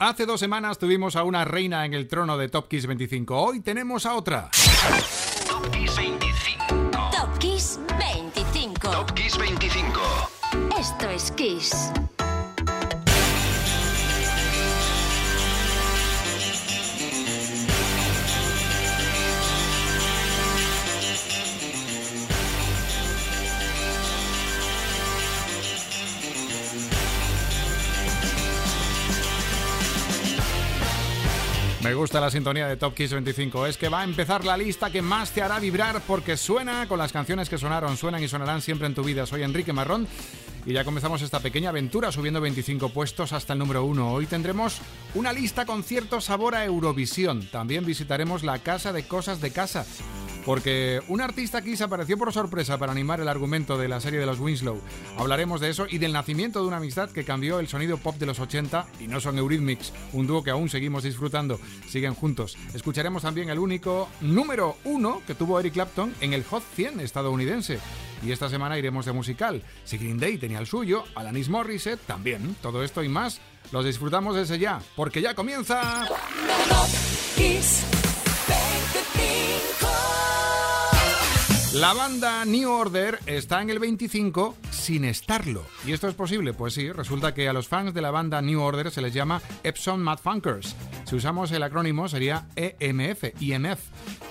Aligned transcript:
Hace 0.00 0.26
dos 0.26 0.38
semanas 0.38 0.78
tuvimos 0.78 1.16
a 1.16 1.24
una 1.24 1.44
reina 1.44 1.84
en 1.84 1.92
el 1.92 2.06
trono 2.06 2.38
de 2.38 2.48
Top 2.48 2.68
Kiss 2.68 2.86
25. 2.86 3.36
Hoy 3.36 3.58
tenemos 3.58 4.06
a 4.06 4.14
otra. 4.14 4.48
Top 5.48 5.68
Kiss 5.72 5.96
25. 5.96 7.10
Top 7.10 7.38
Kiss 7.40 7.80
25. 7.98 8.90
Top 8.92 9.12
Kiss 9.14 9.36
25. 9.36 10.00
Esto 10.78 11.10
es 11.10 11.32
Kiss. 11.32 11.90
Me 31.88 31.94
gusta 31.94 32.20
la 32.20 32.30
sintonía 32.30 32.68
de 32.68 32.76
Top 32.76 32.92
Kiss 32.92 33.14
25. 33.14 33.64
Es 33.64 33.78
que 33.78 33.88
va 33.88 34.02
a 34.02 34.04
empezar 34.04 34.44
la 34.44 34.58
lista 34.58 34.90
que 34.90 35.00
más 35.00 35.30
te 35.30 35.40
hará 35.40 35.58
vibrar 35.58 36.02
porque 36.06 36.36
suena 36.36 36.86
con 36.86 36.98
las 36.98 37.12
canciones 37.12 37.48
que 37.48 37.56
sonaron, 37.56 37.96
suenan 37.96 38.22
y 38.22 38.28
sonarán 38.28 38.60
siempre 38.60 38.86
en 38.86 38.94
tu 38.94 39.02
vida. 39.02 39.24
Soy 39.24 39.42
Enrique 39.42 39.72
Marrón 39.72 40.06
y 40.66 40.74
ya 40.74 40.84
comenzamos 40.84 41.22
esta 41.22 41.40
pequeña 41.40 41.70
aventura 41.70 42.12
subiendo 42.12 42.42
25 42.42 42.90
puestos 42.90 43.32
hasta 43.32 43.54
el 43.54 43.58
número 43.58 43.86
1. 43.86 44.12
Hoy 44.12 44.26
tendremos 44.26 44.82
una 45.14 45.32
lista 45.32 45.64
con 45.64 45.82
cierto 45.82 46.20
sabor 46.20 46.56
a 46.56 46.66
Eurovisión. 46.66 47.48
También 47.50 47.86
visitaremos 47.86 48.42
la 48.42 48.58
Casa 48.58 48.92
de 48.92 49.04
Cosas 49.04 49.40
de 49.40 49.50
Casa 49.50 49.86
porque 50.48 51.02
un 51.08 51.20
artista 51.20 51.58
aquí 51.58 51.76
se 51.76 51.84
apareció 51.84 52.16
por 52.16 52.32
sorpresa 52.32 52.78
para 52.78 52.90
animar 52.90 53.20
el 53.20 53.28
argumento 53.28 53.76
de 53.76 53.86
la 53.86 54.00
serie 54.00 54.18
de 54.18 54.24
los 54.24 54.40
Winslow. 54.40 54.80
Hablaremos 55.18 55.60
de 55.60 55.68
eso 55.68 55.84
y 55.86 55.98
del 55.98 56.14
nacimiento 56.14 56.62
de 56.62 56.68
una 56.68 56.78
amistad 56.78 57.10
que 57.10 57.22
cambió 57.22 57.60
el 57.60 57.68
sonido 57.68 57.98
pop 57.98 58.16
de 58.16 58.24
los 58.24 58.40
80 58.40 58.86
y 58.98 59.08
no 59.08 59.20
son 59.20 59.36
Eurythmics, 59.36 59.92
un 60.14 60.26
dúo 60.26 60.42
que 60.42 60.50
aún 60.50 60.70
seguimos 60.70 61.02
disfrutando. 61.02 61.60
Siguen 61.86 62.14
juntos. 62.14 62.56
Escucharemos 62.72 63.24
también 63.24 63.50
el 63.50 63.58
único 63.58 64.08
número 64.22 64.78
uno 64.84 65.20
que 65.26 65.34
tuvo 65.34 65.60
Eric 65.60 65.74
Clapton 65.74 66.14
en 66.22 66.32
el 66.32 66.44
Hot 66.44 66.62
100 66.74 67.00
estadounidense. 67.00 67.78
Y 68.24 68.32
esta 68.32 68.48
semana 68.48 68.78
iremos 68.78 69.04
de 69.04 69.12
musical. 69.12 69.62
Si 69.84 69.98
Green 69.98 70.18
Day 70.18 70.38
tenía 70.38 70.60
el 70.60 70.66
suyo, 70.66 71.04
Alanis 71.14 71.50
Morissette 71.50 72.06
también. 72.06 72.56
Todo 72.62 72.82
esto 72.82 73.02
y 73.02 73.10
más 73.10 73.42
los 73.70 73.84
disfrutamos 73.84 74.34
desde 74.34 74.58
ya, 74.58 74.80
porque 74.96 75.20
ya 75.20 75.34
comienza... 75.34 76.08
La 81.78 81.92
banda 81.92 82.44
New 82.44 82.68
Order 82.68 83.20
está 83.26 83.62
en 83.62 83.70
el 83.70 83.78
25 83.78 84.56
sin 84.68 85.04
estarlo. 85.04 85.64
¿Y 85.86 85.92
esto 85.92 86.08
es 86.08 86.14
posible? 86.14 86.52
Pues 86.52 86.74
sí, 86.74 86.90
resulta 86.90 87.34
que 87.34 87.48
a 87.48 87.52
los 87.52 87.68
fans 87.68 87.94
de 87.94 88.02
la 88.02 88.10
banda 88.10 88.42
New 88.42 88.60
Order 88.60 88.90
se 88.90 89.00
les 89.00 89.14
llama 89.14 89.40
Epson 89.62 90.02
Mad 90.02 90.18
Funkers. 90.18 90.74
Si 91.04 91.14
usamos 91.14 91.52
el 91.52 91.62
acrónimo 91.62 92.08
sería 92.08 92.48
EMF, 92.56 93.40
IMF. 93.40 93.78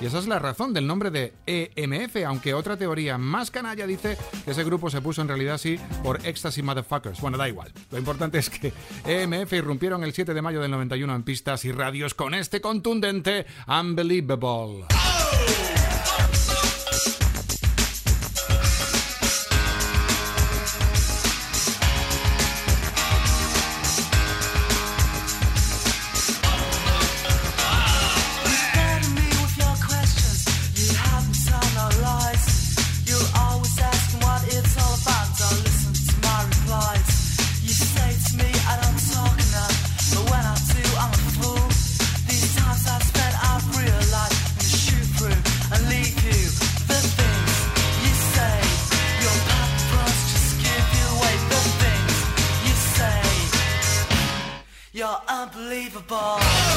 Y 0.02 0.08
esa 0.08 0.20
es 0.20 0.28
la 0.28 0.40
razón 0.40 0.73
del 0.73 0.88
nombre 0.88 1.09
de 1.09 1.36
EMF, 1.45 2.18
aunque 2.28 2.53
otra 2.53 2.75
teoría 2.75 3.18
más 3.18 3.50
canalla 3.50 3.88
dice 3.88 4.18
que 4.44 4.52
ese 4.52 4.66
grupo 4.66 4.90
se 4.90 5.00
puso 5.00 5.22
en 5.22 5.30
realidad 5.30 5.56
así 5.56 5.80
por 6.03 6.20
Ecstasy 6.25 6.62
Motherfuckers. 6.62 7.22
Bueno, 7.22 7.38
da 7.38 7.48
igual. 7.48 7.72
Lo 7.92 7.98
importante 7.98 8.40
es 8.40 8.50
que 8.50 8.73
EMF 9.06 9.53
irrumpieron 9.53 10.03
el 10.03 10.12
7 10.12 10.34
de 10.34 10.42
mayo 10.42 10.59
del 10.59 10.72
91 10.72 11.16
en 11.16 11.23
pistas 11.23 11.64
y 11.64 11.72
radios 11.72 12.14
con 12.14 12.34
este 12.34 12.59
contundente 12.59 13.45
Unbelievable. 13.68 14.86
unbelievable. 55.47 56.76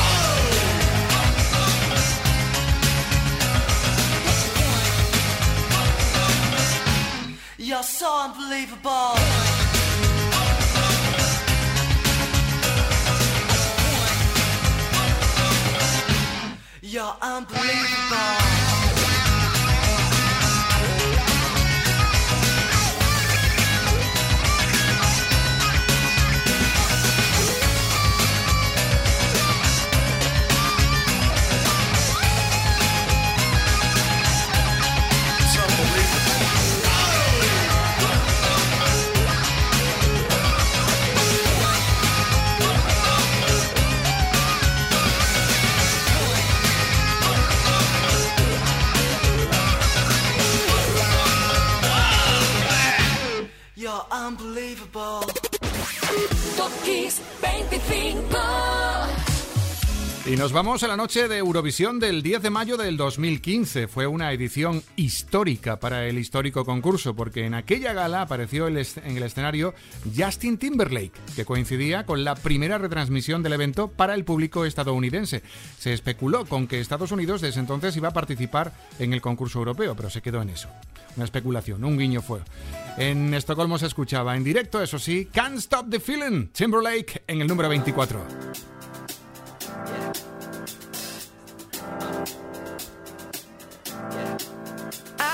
unbelievable. 8.21 9.17
You're 16.83 17.15
unbelievable. 17.21 17.80
Vamos 60.53 60.83
a 60.83 60.87
la 60.87 60.97
noche 60.97 61.27
de 61.27 61.37
Eurovisión 61.37 61.99
del 61.99 62.23
10 62.23 62.41
de 62.41 62.49
mayo 62.49 62.75
del 62.75 62.97
2015. 62.97 63.87
Fue 63.87 64.07
una 64.07 64.31
edición 64.33 64.83
histórica 64.95 65.79
para 65.79 66.07
el 66.07 66.17
histórico 66.17 66.65
concurso, 66.65 67.15
porque 67.15 67.45
en 67.45 67.53
aquella 67.53 67.93
gala 67.93 68.21
apareció 68.21 68.67
en 68.67 68.77
el 68.77 69.23
escenario 69.23 69.73
Justin 70.15 70.57
Timberlake, 70.57 71.13
que 71.35 71.45
coincidía 71.45 72.05
con 72.05 72.23
la 72.23 72.35
primera 72.35 72.77
retransmisión 72.77 73.43
del 73.43 73.53
evento 73.53 73.89
para 73.89 74.13
el 74.13 74.25
público 74.25 74.65
estadounidense. 74.65 75.43
Se 75.77 75.93
especuló 75.93 76.45
con 76.45 76.67
que 76.67 76.79
Estados 76.79 77.11
Unidos 77.11 77.41
desde 77.41 77.59
entonces 77.59 77.95
iba 77.95 78.09
a 78.09 78.13
participar 78.13 78.73
en 78.99 79.13
el 79.13 79.21
concurso 79.21 79.59
europeo, 79.59 79.95
pero 79.95 80.09
se 80.09 80.21
quedó 80.21 80.41
en 80.41 80.49
eso. 80.49 80.69
Una 81.15 81.25
especulación, 81.25 81.83
un 81.83 81.97
guiño 81.97 82.21
fue. 82.21 82.39
En 82.97 83.33
Estocolmo 83.33 83.77
se 83.77 83.85
escuchaba 83.87 84.35
en 84.35 84.43
directo, 84.43 84.81
eso 84.81 84.99
sí, 84.99 85.29
Can't 85.31 85.57
Stop 85.57 85.89
the 85.89 85.99
Feeling, 85.99 86.47
Timberlake 86.47 87.23
en 87.27 87.41
el 87.41 87.47
número 87.47 87.69
24. 87.69 88.25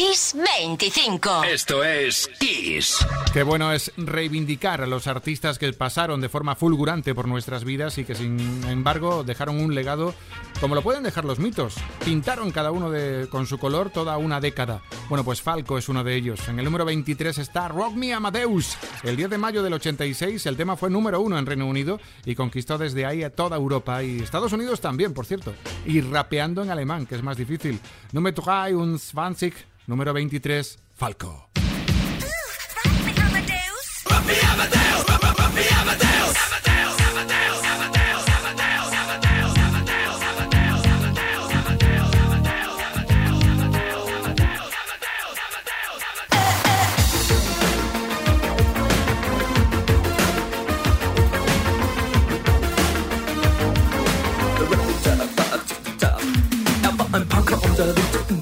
Kiss 0.00 0.34
25. 0.34 1.44
Esto 1.44 1.84
es 1.84 2.26
Kiss. 2.38 3.06
Qué 3.34 3.42
bueno 3.42 3.70
es 3.70 3.92
reivindicar 3.98 4.80
a 4.80 4.86
los 4.86 5.06
artistas 5.06 5.58
que 5.58 5.70
pasaron 5.74 6.22
de 6.22 6.30
forma 6.30 6.56
fulgurante 6.56 7.14
por 7.14 7.28
nuestras 7.28 7.64
vidas 7.64 7.98
y 7.98 8.04
que 8.04 8.14
sin 8.14 8.64
embargo 8.64 9.24
dejaron 9.24 9.60
un 9.60 9.74
legado 9.74 10.14
como 10.58 10.74
lo 10.74 10.82
pueden 10.82 11.02
dejar 11.02 11.26
los 11.26 11.38
mitos. 11.38 11.74
Pintaron 12.02 12.50
cada 12.50 12.70
uno 12.70 12.90
de, 12.90 13.28
con 13.28 13.46
su 13.46 13.58
color 13.58 13.90
toda 13.90 14.16
una 14.16 14.40
década. 14.40 14.82
Bueno, 15.10 15.22
pues 15.22 15.42
Falco 15.42 15.76
es 15.76 15.90
uno 15.90 16.02
de 16.02 16.14
ellos. 16.16 16.48
En 16.48 16.58
el 16.58 16.64
número 16.64 16.86
23 16.86 17.36
está 17.36 17.68
Rock 17.68 17.94
Me 17.94 18.14
Amadeus. 18.14 18.78
El 19.02 19.16
10 19.16 19.28
de 19.30 19.38
mayo 19.38 19.62
del 19.62 19.74
86 19.74 20.46
el 20.46 20.56
tema 20.56 20.76
fue 20.76 20.88
número 20.88 21.20
uno 21.20 21.38
en 21.38 21.44
Reino 21.44 21.66
Unido 21.66 22.00
y 22.24 22.34
conquistó 22.34 22.78
desde 22.78 23.04
ahí 23.04 23.22
a 23.22 23.34
toda 23.34 23.58
Europa 23.58 24.02
y 24.02 24.20
Estados 24.20 24.54
Unidos 24.54 24.80
también, 24.80 25.12
por 25.12 25.26
cierto. 25.26 25.52
Y 25.84 26.00
rapeando 26.00 26.62
en 26.62 26.70
alemán, 26.70 27.04
que 27.04 27.16
es 27.16 27.22
más 27.22 27.36
difícil. 27.36 27.78
Número 28.12 28.42
23, 28.42 29.69
número 29.90 30.12
23, 30.14 30.78
Falco. 30.94 31.50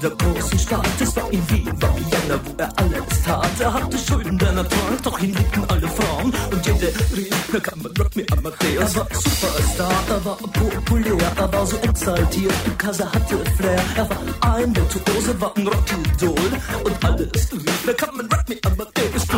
Er 0.01 1.01
er. 1.01 1.08
War 1.19 1.33
in 1.33 1.49
Wien, 1.49 1.81
war 1.81 1.95
Vienna, 1.97 2.39
wo 2.45 2.53
er 2.57 2.71
alles 2.77 3.23
tat. 3.25 3.59
Er 3.59 3.73
hatte 3.73 3.97
Schulden, 3.97 4.37
denn 4.37 4.55
er 4.55 4.69
trank, 4.69 5.03
doch 5.03 5.19
ihn 5.19 5.33
liebten 5.33 5.65
alle 5.67 5.87
Frauen. 5.87 6.33
Und 6.51 6.65
jede 6.65 6.87
rief, 7.15 7.35
na 7.51 7.59
kann 7.59 7.81
man 7.81 7.91
Rock 7.99 8.15
Me 8.15 8.25
Amadeus. 8.31 8.95
Er 8.95 8.95
war 8.95 9.07
Superstar, 9.11 10.03
er 10.09 10.25
war 10.25 10.37
populär, 10.37 11.31
er 11.35 11.53
war 11.53 11.65
so 11.65 11.75
exaltiert, 11.77 12.53
because 12.63 13.03
er 13.03 13.11
hatte 13.11 13.37
Flair. 13.57 13.83
Er 13.97 14.09
war 14.09 14.55
ein 14.55 14.73
Virtuose, 14.73 15.41
war 15.41 15.51
ein 15.57 15.67
Rockidol. 15.67 16.51
Und 16.85 17.05
alles 17.05 17.51
rief, 17.51 17.83
na 17.85 17.93
kann 17.93 18.15
man 18.15 18.25
Rock 18.27 18.47
Me 18.47 18.55
Amadeus. 18.63 19.27
Du 19.27 19.37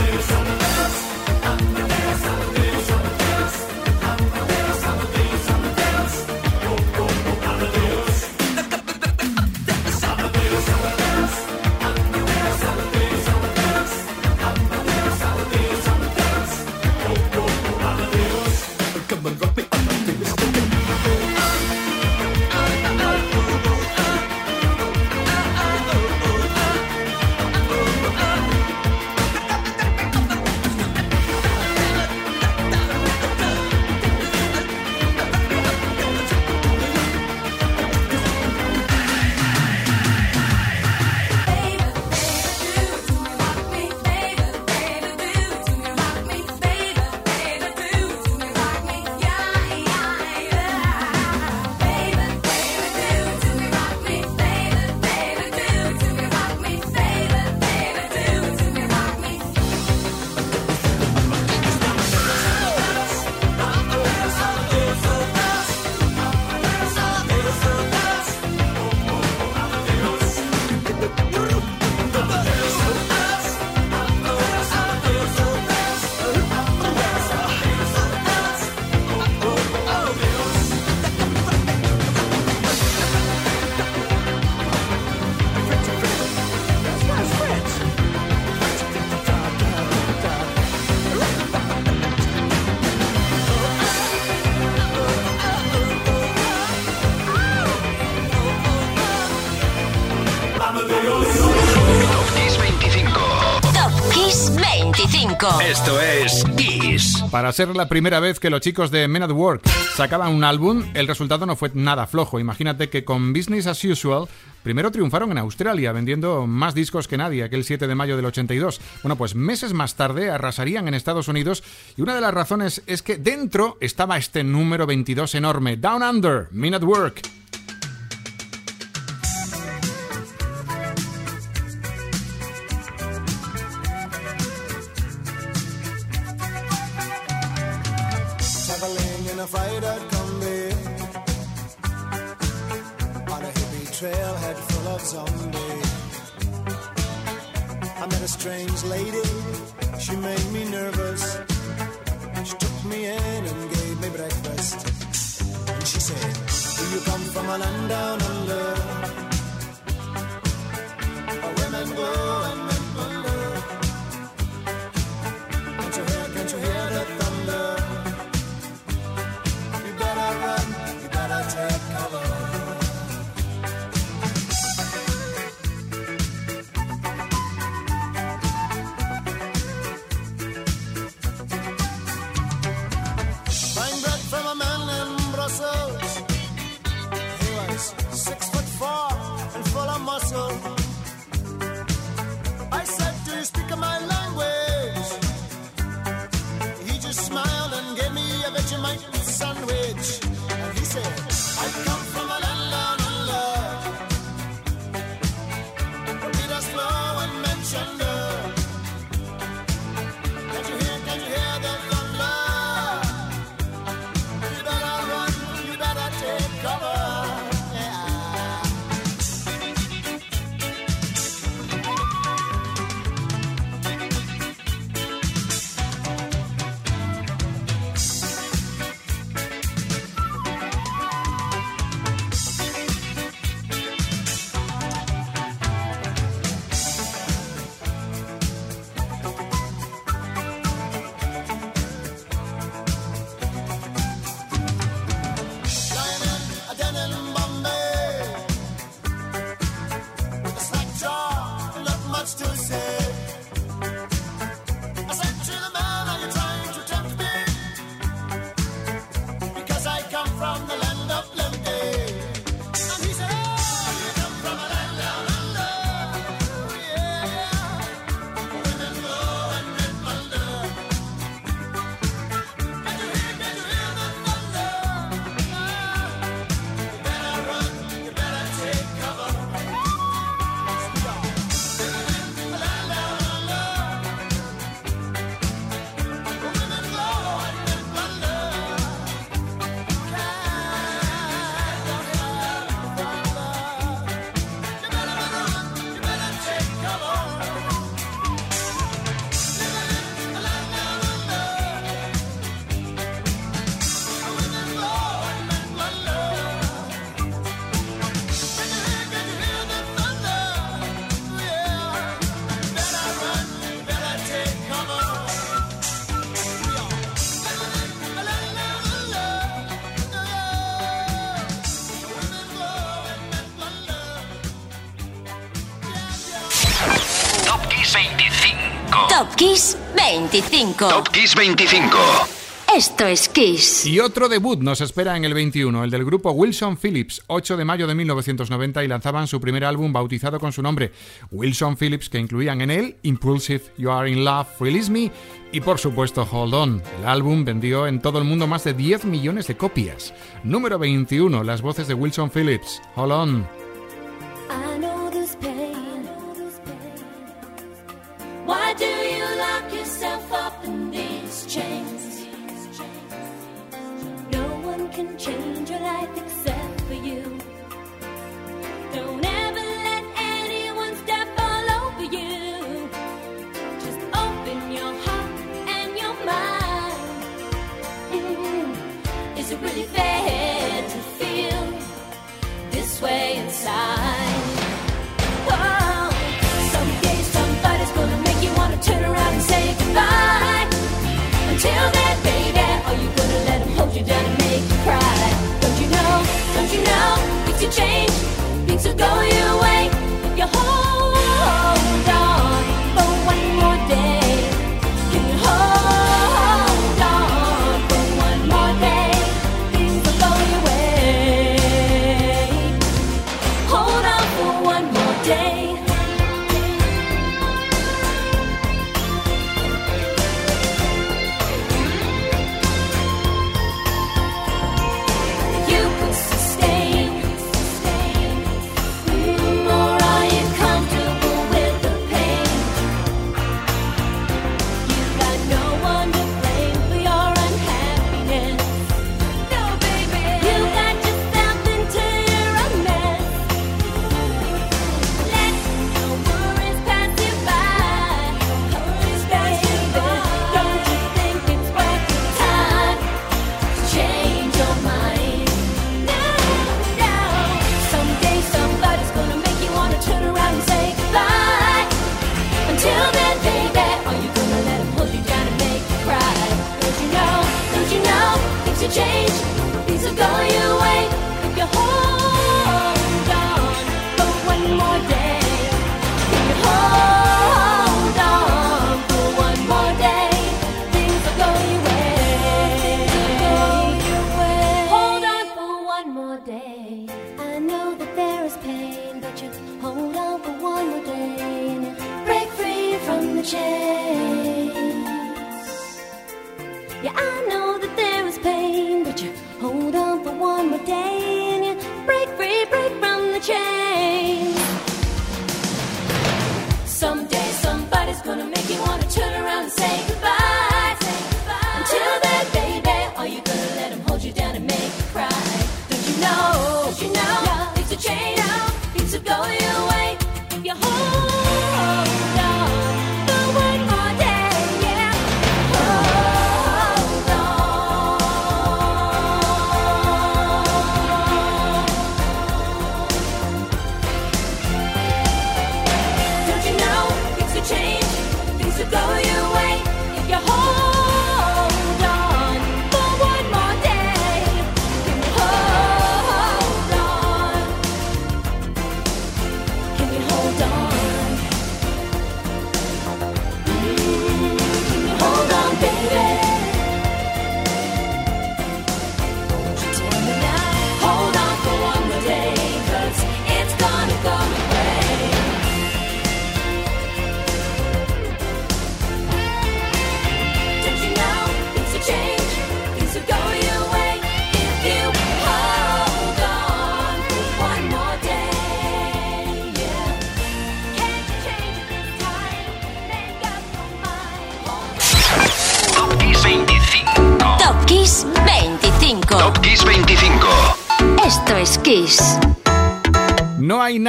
25. 105.41 105.61
Esto 105.61 105.99
es 105.99 106.43
Kiss. 106.55 107.23
Para 107.31 107.51
ser 107.51 107.75
la 107.75 107.89
primera 107.89 108.19
vez 108.19 108.39
que 108.39 108.49
los 108.49 108.61
chicos 108.61 108.91
de 108.91 109.07
Men 109.07 109.23
at 109.23 109.31
Work 109.31 109.67
sacaban 109.95 110.33
un 110.33 110.43
álbum, 110.43 110.83
el 110.93 111.07
resultado 111.07 111.45
no 111.45 111.55
fue 111.55 111.71
nada 111.73 112.05
flojo. 112.05 112.39
Imagínate 112.39 112.89
que 112.89 113.03
con 113.03 113.33
Business 113.33 113.65
as 113.65 113.83
Usual 113.83 114.27
primero 114.61 114.91
triunfaron 114.91 115.31
en 115.31 115.39
Australia, 115.39 115.91
vendiendo 115.93 116.45
más 116.45 116.75
discos 116.75 117.07
que 117.07 117.17
nadie, 117.17 117.43
aquel 117.43 117.63
7 117.63 117.87
de 117.87 117.95
mayo 117.95 118.17
del 118.17 118.25
82. 118.25 118.79
Bueno, 119.01 119.15
pues 119.15 119.33
meses 119.33 119.73
más 119.73 119.95
tarde 119.95 120.29
arrasarían 120.29 120.87
en 120.87 120.93
Estados 120.93 121.27
Unidos 121.27 121.63
y 121.97 122.01
una 122.01 122.13
de 122.13 122.21
las 122.21 122.33
razones 122.33 122.83
es 122.85 123.01
que 123.01 123.17
dentro 123.17 123.77
estaba 123.81 124.17
este 124.17 124.43
número 124.43 124.85
22 124.85 125.33
enorme, 125.35 125.77
Down 125.77 126.03
Under, 126.03 126.49
Men 126.51 126.75
at 126.75 126.83
Work. 126.83 127.40
Trailhead 144.01 144.55
full 144.55 144.87
of 144.87 145.01
zombies. 145.01 145.91
I 148.01 148.07
met 148.07 148.21
a 148.23 148.27
strange 148.27 148.83
lady, 148.85 149.21
she 149.99 150.15
made 150.15 150.47
me 150.51 150.65
nervous. 150.65 151.37
She 152.43 152.55
took 152.57 152.85
me 152.85 153.05
in 153.05 153.41
and 153.51 153.69
gave 153.75 154.01
me 154.01 154.09
breakfast. 154.09 154.87
And 155.69 155.85
she 155.85 155.99
said, 155.99 156.33
Do 156.77 156.95
you 156.95 157.01
come 157.01 157.21
from 157.33 157.45
a 157.47 157.57
land 157.59 157.89
down 157.89 158.21
under? 158.23 158.80
información. 190.19 190.80
Kiss 329.41 329.75
25. 329.95 330.87
Top 330.87 331.09
Kiss 331.09 331.33
25. 331.33 331.97
Esto 332.77 333.07
es 333.07 333.27
Kiss. 333.27 333.87
Y 333.87 333.99
otro 333.99 334.29
debut 334.29 334.59
nos 334.59 334.81
espera 334.81 335.17
en 335.17 335.25
el 335.25 335.33
21, 335.33 335.83
el 335.83 335.89
del 335.89 336.05
grupo 336.05 336.29
Wilson 336.29 336.77
Phillips, 336.77 337.23
8 337.25 337.57
de 337.57 337.65
mayo 337.65 337.87
de 337.87 337.95
1990, 337.95 338.83
y 338.83 338.87
lanzaban 338.87 339.25
su 339.25 339.41
primer 339.41 339.65
álbum 339.65 339.91
bautizado 339.91 340.39
con 340.39 340.51
su 340.51 340.61
nombre, 340.61 340.91
Wilson 341.31 341.75
Phillips, 341.75 342.07
que 342.07 342.19
incluían 342.19 342.61
en 342.61 342.69
él 342.69 342.97
Impulsive, 343.01 343.63
You 343.79 343.89
Are 343.89 344.11
in 344.11 344.23
Love, 344.23 344.47
Release 344.59 344.91
Me 344.91 345.11
y 345.51 345.59
por 345.59 345.79
supuesto 345.79 346.21
Hold 346.31 346.53
On. 346.53 346.83
El 346.99 347.07
álbum 347.07 347.43
vendió 347.43 347.87
en 347.87 347.99
todo 347.99 348.19
el 348.19 348.25
mundo 348.25 348.45
más 348.45 348.63
de 348.63 348.75
10 348.75 349.05
millones 349.05 349.47
de 349.47 349.57
copias. 349.57 350.13
Número 350.43 350.77
21, 350.77 351.43
las 351.43 351.63
voces 351.63 351.87
de 351.87 351.95
Wilson 351.95 352.29
Phillips, 352.29 352.79
Hold 352.95 353.11
On. 353.11 353.60
change. 397.71 398.11
Things 398.67 398.85
are 398.85 398.93
going 398.93 399.31
your 399.31 399.60
way. 399.60 399.60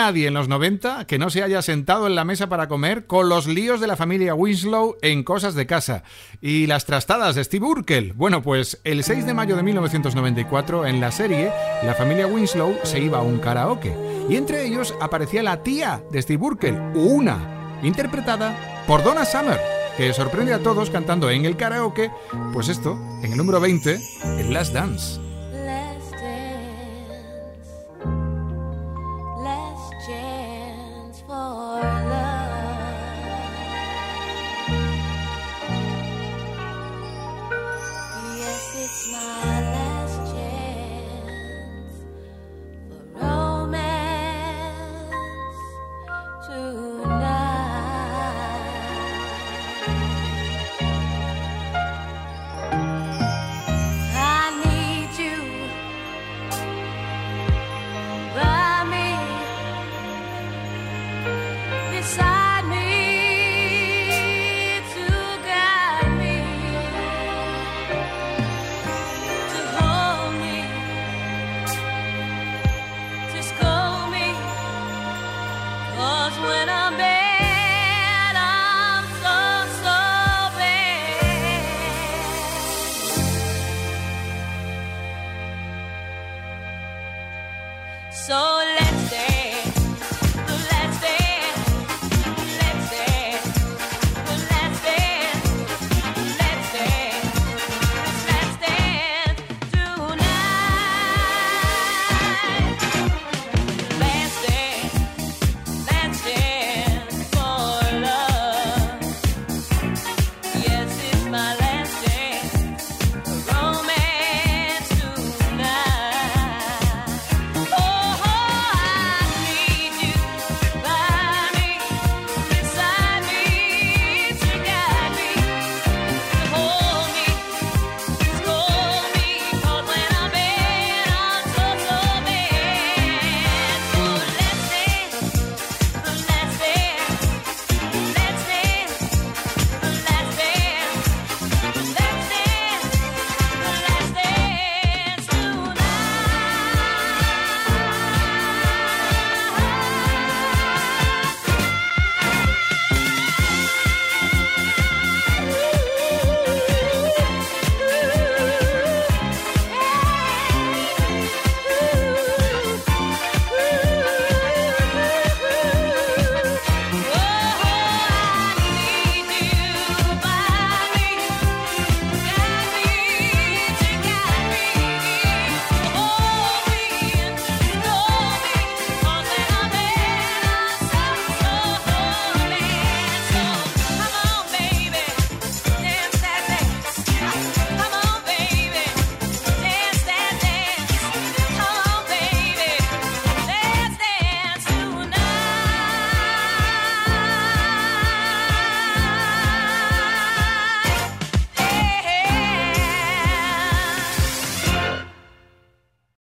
nadie 0.02 0.26
en 0.26 0.34
los 0.34 0.48
90 0.48 1.06
que 1.06 1.16
no 1.16 1.30
se 1.30 1.44
haya 1.44 1.62
sentado 1.62 2.08
en 2.08 2.16
la 2.16 2.24
mesa 2.24 2.48
para 2.48 2.66
comer 2.66 3.06
con 3.06 3.28
los 3.28 3.46
líos 3.46 3.80
de 3.80 3.86
la 3.86 3.94
familia 3.94 4.34
Winslow 4.34 4.96
en 5.00 5.22
cosas 5.22 5.54
de 5.54 5.64
casa 5.64 6.02
y 6.40 6.66
las 6.66 6.86
trastadas 6.86 7.36
de 7.36 7.44
Steve 7.44 7.64
Urkel. 7.64 8.12
Bueno, 8.14 8.42
pues 8.42 8.80
el 8.82 9.04
6 9.04 9.26
de 9.26 9.32
mayo 9.32 9.54
de 9.54 9.62
1994 9.62 10.86
en 10.86 11.00
la 11.00 11.12
serie 11.12 11.52
la 11.84 11.94
familia 11.94 12.26
Winslow 12.26 12.80
se 12.82 12.98
iba 12.98 13.18
a 13.18 13.22
un 13.22 13.38
karaoke 13.38 13.94
y 14.28 14.34
entre 14.34 14.66
ellos 14.66 14.92
aparecía 15.00 15.44
la 15.44 15.62
tía 15.62 16.02
de 16.10 16.20
Steve 16.20 16.42
Urkel, 16.42 16.74
una, 16.96 17.78
interpretada 17.84 18.56
por 18.88 19.04
Donna 19.04 19.24
Summer, 19.24 19.60
que 19.96 20.12
sorprende 20.12 20.52
a 20.52 20.64
todos 20.64 20.90
cantando 20.90 21.30
en 21.30 21.44
el 21.44 21.56
karaoke, 21.56 22.10
pues 22.52 22.68
esto, 22.68 22.98
en 23.22 23.30
el 23.30 23.38
número 23.38 23.60
20, 23.60 24.00
el 24.40 24.52
Last 24.52 24.74
Dance. 24.74 25.31